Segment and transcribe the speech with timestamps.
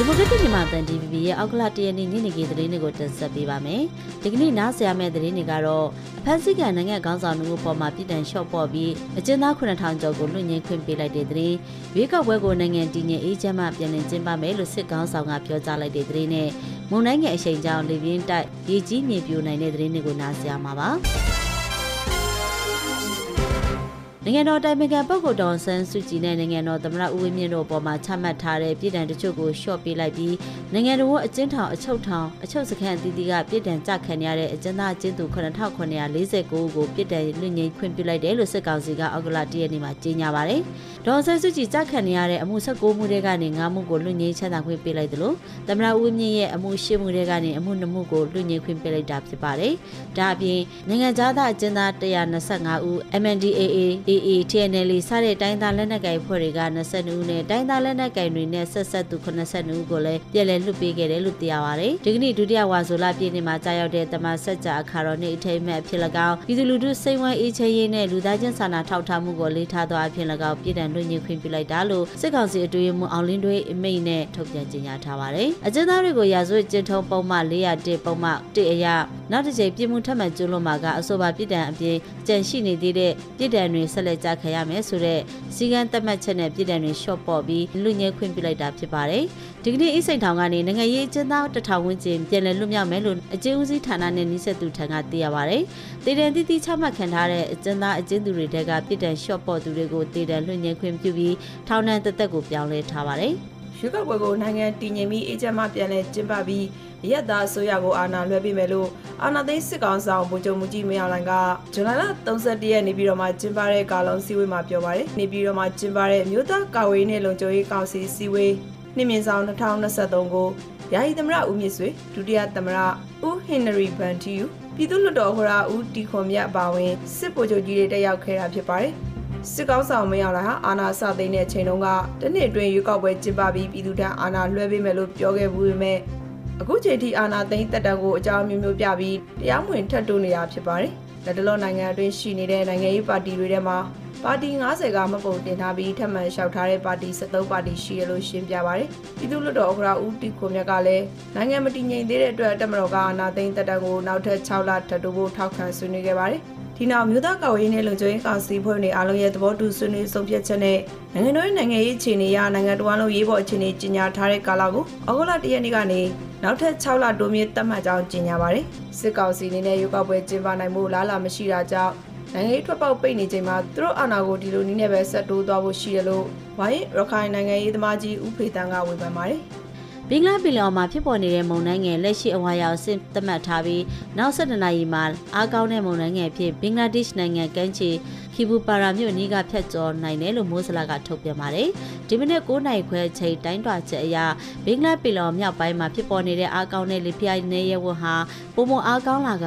[0.00, 3.82] ဒီမိုကရက်တစ်မြန်မာတန် DVB ရဲ့အောက်ကလတရနေ့ညနေခင်းသတင်းတွေကိုတင်ဆက်ပေးပါမယ်။
[4.22, 5.86] ဒီကနေ့နားဆင်ရမယ့်သတင်းတွေကတော့
[6.18, 11.56] အဖက်စစ်ကန်နိုင်ငံခေါင်းဆောင်မှုပေါ်မှာပြည်တံလျှော့ပေါ့ပြီးအကျဉ်းသား9000ကျော်ကိုလွှင့်ငင်းခွင့်ပေးလိုက်တဲ့သတင်း။
[11.94, 16.48] ရွေးကောက်ပွဲကိုနိုင်ငံတည်ငြိမ်အေးချမ်းမှပြန်လည်ကျင်းပမယ်လို့စစ်ကောင်ဆောင်ကပြောကြားလိုက်တဲ့သတင်းနဲ့
[16.90, 20.90] မုံနိုင်ငံအရှိန်ကြောင့်လေပြင်းတိုက်ရေကြီးမြေပြိုနိုင်တဲ့သတင်းတွေကိုနားဆင်ရမှာပါ။
[24.28, 30.34] နိုင်ငံတော်တိုင်ပင်ခံပုဂ္ဂိုလ်တော်ဆန်းစုကြည်နဲ့နိုင်ငံတော်သမ္မတဦးဝင်းမြင့်တို့အပေါ်မှာချမှတ်ထားတဲ့ပြည်တံတချို့ကိုလျှော့ပေးလိုက်ပြီး
[30.72, 40.60] နိုင်ငံတော်အကျဉ်းထောင်အချုပ်ထောင်အချုပ်စခန်းအသီးသီးကပြည်တံကြခံရတဲ့အကျဉ်းသားအကျဉ်းသူ9949ကိုပြည်တံလွှင့်ငင်းခွင့်ပြုလိုက်တယ်လို့စစ်ကောင်စီကအောက်ကလာတရက်နေ့မှာကြေညာပါတယ်။
[41.06, 45.36] ဒေါ်ဆန်းစုကြည်ကြခံရတဲ့အမှု16မှုတွေကနေ9မှုကိုလွှင့်ငင်းချမ်းသာခွင့်ပေးလိုက်တယ်လို့
[45.68, 49.72] သမ္မတဦးဝင်းမြင့်ရဲ့အမှု10မှုတွေကနေအမှု2မှုကိုလွှင့်ငင်းခွင့်ပေးလိုက်တာဖြစ်ပါတယ်။
[50.18, 78.94] ဒါအပြင်နိုင်ငံသားအကျဉ်းသား125ဦး MNDAA AA TNL စတဲ့တိုင်းသားလက်နက်ကိုင်ဖွဲ့တွေက22ဦးနဲ့တိုင်းသားလက်နက်ကိုင်တွေနဲ့ဆက်ဆက်သူ82ဦးကိုလည်းပြည်လည်လွှတ်ပေးခဲ့တယ်လို့သိရပါတယ်။ဒီကနေ့ဒုတိယဝါဆိုလပြည်နယ်မှာကြာရောက်တဲ့တမန်ဆက်ကြအခါတော်နေ့အထိမ်းအမှတ်ဖြစ်၎င်းပြည်သူလူထုစိတ်ဝမ်းအေးချမ်းရေးနဲ့လူသားချင်းစာနာထောက်ထားမှုကိုလေးထားသောအဖြစ်၎င်းပြည်တံလွှင့်ညှိခွင့်ပြုလိုက်တာလို့စစ်ကောင်စီအတွေ့အမှုအောင်လင်းတွေအမိန့်နဲ့ထုတ်ပြန်ကြေညာထားပါတယ်။အကျဉ်းသားတွေကိုရာဇဝတ်ကျင့်ထုံးပုံမှန်401ပုံမှန်1အရာ
[79.32, 85.20] နောက်တစ်ချိန်ပြည်မှုထပ်မံကျွလွန်မှာကအဆိုပါပြည်တံအပြင်ကြန့်ရှိနေသေးတဲ့ပြည်တံတွေဆက်လက်ကြခံရမယ်ဆိုတဲ့
[85.56, 89.24] စီကံသတ်မှတ်ချက်နဲ့ပြည်တံတွေရှော့ပေါ့ပြီးလူညဲခွင့်ပြုလိုက်တာဖြစ်ပါတယ်။
[89.64, 95.62] ဒီကနေ့အိစိန်ထောင်ကနေနိုင်ငံရေးအကျဉ်းသားတထောင်ဝန်းကျင်ပြည်လည်လွတ်မြောက်မယ်လို့အကျဉ်းဦးစီးဌာနနဲ့နှိစက်သူထံကသိရပါတယ်။
[96.04, 101.34] တေတံတိတိချမှတ်ခံထားတဲ့အကျဉ်းသားအကျဉ်းသူတွေတဲကပြည်တံရှော့ပေါ့သူတွေကိုတေတံလွှင့်ညဲခွင့်ပြုပြီး
[101.68, 103.32] ထောင်နှံတက်တက်ကိုပြောင်းလဲထားပါတယ်။
[103.78, 106.66] ရွေးကောက်ပွဲကိုနိုင်ငံတည်ငြိမ်ပြီးအေဂျင့်မှပြန်လည်ကျင်းပပြီး
[107.10, 108.88] ရက်သားအစိုးရကိုအာဏာလွှဲပေးမယ်လို့
[109.22, 111.32] အာဏာသိမ်းစစ်ကောင်ဆောင်ဗိုလ်ချုပ်မူကြီးမင်းအောင်လှိုင်က
[111.74, 118.54] ဇွန်လ31ရက်နေပြည်တော်မှာကျင်းပတဲ့ကာလုံစည်းဝေးမှာပြောပါတယ်။နေပြည်တော်မှာကျင်းပတဲ့မြို့သားကာဝေးနဲ့လုံခြုံရေးကောင်စီစည်းဝေး
[118.98, 120.48] နှင်းမြင့်ဆောင်2023ကို
[120.94, 122.78] ယာယီသမရဦးမြင့်ဆွေဒုတိယသမရ
[123.26, 124.44] ဦးဟင်နရီဘန်တီယူ
[124.76, 128.92] ပြည်သူ့လွှတ်တော်ဟောရာဦးတီခွန်မြတ်အပါဝင်စစ်ဗိုလ်ချုပ်ကြီးတွေတက်ရောက်ခဲ့တာဖြစ်ပါတယ်။
[129.52, 131.88] စစ်ကောင်းဆောင်မင်းအောင်လှိုင်ဟာအာဏာစသိမ်းတဲ့အချိန်တုန်းက
[132.20, 135.98] တနစ်အတွင်းရွေးကောက်ပွဲကျင်းပပြီးပြည်သူထံအာဏာလွှဲပေးမယ်လို့ပြောခဲ့ဘူးပေမဲ့
[136.60, 140.92] အခုချိန်ထိအာဏာသိမ်းတက်တံကိုအကြောင်းမျိုးမျိုးပြပြီးတရားမဝင်ထပ်တိုးနေတာဖြစ်ပါတယ်။
[141.24, 143.78] လက်တလောနိုင်ငံအတွင်းရှိနေတဲ့နိုင်ငံရေးပါတီတွေထဲမှာ
[144.24, 156.40] ပါတီ90ကမပုံတင်ထားပြီးထပ်မံလျှောက်ထားတဲ့ပါတီ73ပါတီရှိရလို့ရှင်းပြပါတယ်။ပြည်သူ့လွှတ်တော်ဥက္ကဋ္ဌဦးတီခွန်မြတ်ကလည်းနိုင်ငံမတည်ငြိမ်သေးတဲ့အတွက်တက်မတော်ကအာဏာသိမ်းတက်တံကိုနောက်ထပ်6လထပ်တိုးဖို့ထောက်ခံဆွေးနွေးခဲ့ပါတယ်။
[156.76, 160.78] ဒီနောက်မြို့သားကောက်ရေးနဲ့လုံခြုံရေးကောင်စီဖွဲ့တွေအားလုံးရဲ့သဘောတူဆွေးနွေးဆုံးဖြတ်ချက်နဲ့
[161.14, 166.00] နိုင်ငံတော်ရဲ့နိုင်ငံရေးအခြေအနေအရနိုင်ငံတော်လုံးရေးပေါ်အခြေအနေကြီးညာထားတဲ့ကာလကိုဩဂုတ်လ၁ရက်နေ့ကနေ
[166.42, 168.64] နောက်ထပ်6လတိုးမြင့်သတ်မှတ်ကြောင်းကြေညာပါတယ်
[168.98, 171.94] စစ်ကောင်စီအနေနဲ့ရွေးကောက်ပွဲကျင်းပနိုင်မှုလားလာမရှိတာကြောင့်
[172.34, 176.24] နိုင်ငံရေးထွက်ပေါက်ပိတ်နေချိန်မှာသူတို့အာဏာကိုဒီလိုနည်းနဲ့ပဲဆက်တိုးသွားဖို့ရှိတယ်လို့
[176.58, 179.42] ဝိုင်းရခိုင်နိုင်ငံရေးသမားကြီးဦးဖေတန်းကဝေဖန်ပါတယ်
[180.10, 183.82] ဘင်္ဂလားပင်လယ်အော်မှာဖြစ်ပေါ်နေတဲ့မုန်တိုင်းငယ်လက်ရှိအဝါရောက်အဆင့်သတ်မှတ်ထားပြီး
[184.18, 187.90] နောက်ဆက်နှစ်နာရီမှာအားကောင်းတဲ့မုန်တိုင်းငယ်ဖြစ်ဘင်္ဂလားဒေ့ရှ်နိုင်ငံကမ်းခြေ
[188.34, 191.68] ခီဘူပါရာမြို့နီးကဖြတ်ကျော်နိုင်တယ်လို့မိုးစလာကထုတ်ပြန်ပါတယ်။
[192.08, 194.16] ဒီမနေ့9နိုင်ခွဲချိန်တိုင်းတွာချက်အရ
[194.64, 198.14] ဘင်္ဂလားပင်လယ်အော်မြောက်ပိုင်းမှာဖြစ်ပေါ်နေတဲ့အားကောင်းတဲ့လေပြိုင်နေရဝဟာ
[198.54, 199.46] ပုံမအားကောင်းလာက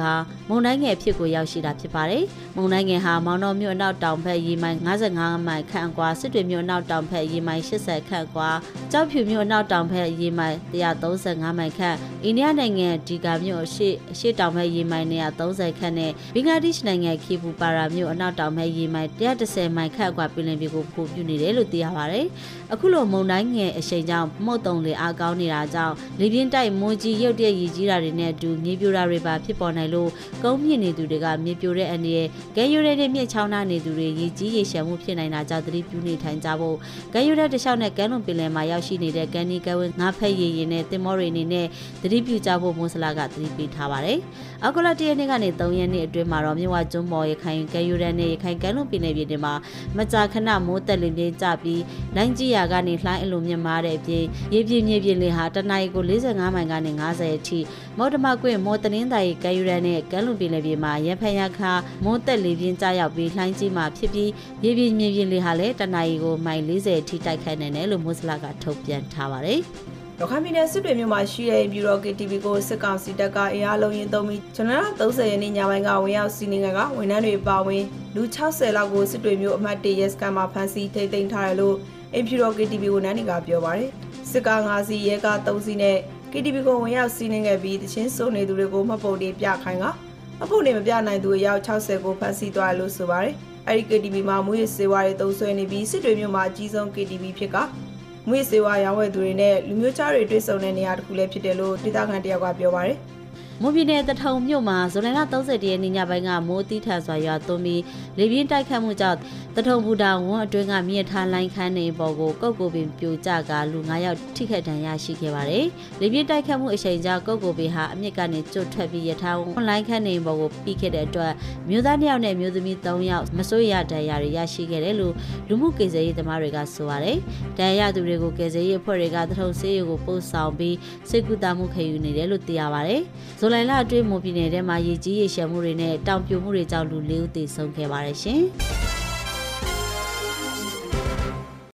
[0.54, 2.24] မုန်တိုင်းငယ်ဖြစ်ကိုရောက်ရှိတာဖြစ်ပါတယ်။
[2.56, 8.50] မုန်တိုင်းငယ်ဟာမောင်တော်မြို့အနောက်တောင်ဘက်ရေမိုင်55မိုင်ခန့်ကွာစစ်တွေမြို့အနောက်တောင်ဘက်ရေမိုင်80ခန့်ကွာ
[8.92, 22.26] ကြောက်ဖြူမြို့အနောက်တောင်ဘက်ရေမိုင်135မိုင်ခန့်အိန္ဒိယနိုင်ငံဒီကာမြို့အရှိအရှိတောင်ဘက်ရေမိုင်130ခန့်နဲ့ဘင်္ဂလားဒေ့ရှ်နိုင်ငံခီဘူပါရာမြို့အနောက်တောင်ဘက်ရေမိုင်130မိုင်ခန့်ကွာပြည်လင်ပြည်ကိုပို့ပြနေတယ်လို့သိရပါတယ်။
[22.72, 30.10] အခုလိုမုန်တိုင်းငယ်အရှိန်ကြောင့်မှုတ်တုံလေအားကောင်းနေတာကြောင့်လေပြင်းတိုက်မွန်ကြီးရုတ်တရက်ရည်ကြီးတာတွေနဲ့အတူမြေပြိုတာတွေပါဖြစ်ပေါ်နိုင်လို့
[30.44, 32.26] ကုန်းမြင့်နေသူတွေကမြေပြိုတဲ့အနေနဲ့
[32.56, 36.76] ကဲယူရဲတဲ့မြင့်ချောင်းနာနေသူတွေရည်ကြီးရေရှမ်းမှုဖြစ်နိုင်တာကြောင့်သတိပြုနေထိုင်ကြဖို့
[37.14, 41.66] ကဲယူရဲတခြားနဲ့ကဲလွန်ပင်လယ်မှာရောက်ရှိနေတဲ့ကန်နီကဲဝင်းငါးဖက်ရည်ရင်နဲ့တင်မောတွေအနေနဲ့
[42.02, 44.18] သတိပြုကြဖို့မွန်စလာကသတိပေးထားပါတယ်။
[44.62, 49.54] အောက်ကလတရက်နေ့ကနေ3ရက်နေ့အတွင်းမှာတော့မြဝကျွန်းပေါ်ရခိုင်ကဲယူရဲနဲ့ရခိုင်ကဲလွန်ပင်လယ်ပြည်တွေမှာ
[49.96, 51.82] မကြာခဏမိုးတက်လင်းပြင်းကြပြီး
[52.16, 54.24] လိုင်းကြီးရာကနေလှိုင်းအလိုမြင့်မားတဲ့အပြင်
[54.54, 57.58] ရေပြင်းမြေပြင်းလေးဟာတနအီကို45မိုင်ကနေ90အထိ
[57.98, 61.72] မော်တမကွင့်မော်တနင်းတိုင်ကဲယူရဲနဲ့ကဲလွန်ပင်လယ်ပြည်မှာရဖန်ရခါ
[62.04, 64.30] မိုးတက်လေပြင်းကြရောက်ပြီးလှိုင်းကြီးမှာဖြစ်ပြီး
[64.64, 69.62] ရေပြင်းမြေပြင်းလေးဟာလည်းတနအီကိုမိုင်40အထိတိုက်ခိုက်နိုင်တယ်လို့မွတ်စလာကထုတ်ပြန်ထားပါတယ်။
[70.20, 77.84] ရခိုင်ပြည်နယ်စစ်တွေမြို့မှာရှိတဲ့ဘီရို KTV ကိုစစ်ကောင်စီတပ်ကအင်အားလုံးရင်သုံးပြီးဇန်နဝါရီ30ရက်နေ့ညပိုင်းကဝင်ရောက်စီးနင်းကဝန်ထမ်းတွေပါဝင်
[78.14, 81.76] လူ60လောက်ကိုစစ်တွေမြို့အမှတ်1ရဲစခန်းမှာဖမ်းဆီးထိန်းသိမ်းထားတယ်လို့
[82.14, 83.90] အင်ဖြူရော KTV ဝန်ထမ်းတွေကပြောပါတယ်
[84.30, 85.96] စစ်ကား5စီးရဲကား3စီးနဲ့
[86.32, 89.84] KTV ကိုဝင်ရောက်စီးနင်းခဲ့ပြီးတချင်းစုံနေသူတွေကိုမှတ်ပုံတွေပြခိုင်းက
[90.42, 93.34] မှတ်ပုံတွေမပြနိုင်သူအယောက်60ကိုဖမ်းဆီးသွားတယ်လို့ဆိုပါတယ်
[93.68, 97.56] အဲဒီ KTV မှာမူရစေဝါတွေတုံးဆွဲနေပြီးစစ်တွေမြို့မှာအကြီးဆုံး KTV ဖြစ်က
[98.28, 102.96] မွေးစေဝါရောင်းဝယ်သူတွေနဲ့လူမျိုးခြားတွေတွေ့ဆုံတဲ့နေရာတစ်ခုလည်းဖြစ်တယ်လို့ဒေသခံတယောက်ကပြောပါတယ်။
[103.64, 107.82] မွန်ပြည်နယ်တထုံမြို့မှာဇူလိုင်လ30ရက်နေ့ညပိုင်းကမိုးတိထန်စွာရွာသွန်းပြီး
[108.18, 109.18] လေပြင်းတိုက်ခတ်မှုကြောင့်
[109.56, 115.66] တထုံဘူတာဝန်းအတွင်းကမြေထားလိုင်းခန်းနေပေါ်ကိုကုတ်ကိုပင်ပြိုကျကလူ9ယောက်ထိခိုက်ဒဏ်ရာရှိခဲ့ပါတယ်။
[116.00, 121.32] လေပြင်းတိုက်ခတ်မှုအချိန်ကြောင့်ကုတ်ကိုပင်ဟာအမြစ်ကနေကျွတ်ထွက်ပြီးရထားဝန်းလိုင်းခန်းနေပေါ်ကိုပြီးခဲ့တဲ့အတွက်
[121.68, 125.14] မြို့သား2ယောက်နဲ့မြို့သမီး3ယောက်မစိုးရဒဏ်ရာတွေရရှိခဲ့တယ်လို့
[125.48, 127.16] လူမှုကေဇရေးသမားတွေကဆိုပါတယ်။
[127.58, 130.76] ဒဏ်ရာရသူတွေကိုကေဇရေးအဖွဲ့တွေကတထုံဆေးရုံကိုပို့ဆောင်ပြီး
[131.08, 133.02] စိတ်ကူတာမှုခံယူနေတယ်လို့သိရပါတယ်။
[133.40, 138.42] ဇူလိုင်လအတွင်းမွန်ပြည်နယ်ထဲမှာရေကြီးရေရှမ်းမှုတွေနဲ့တောင်ပြိုမှုတွေကြောင့်လူ၄ဦးသေဆုံးခဲ့ပါတယ်ရှင်။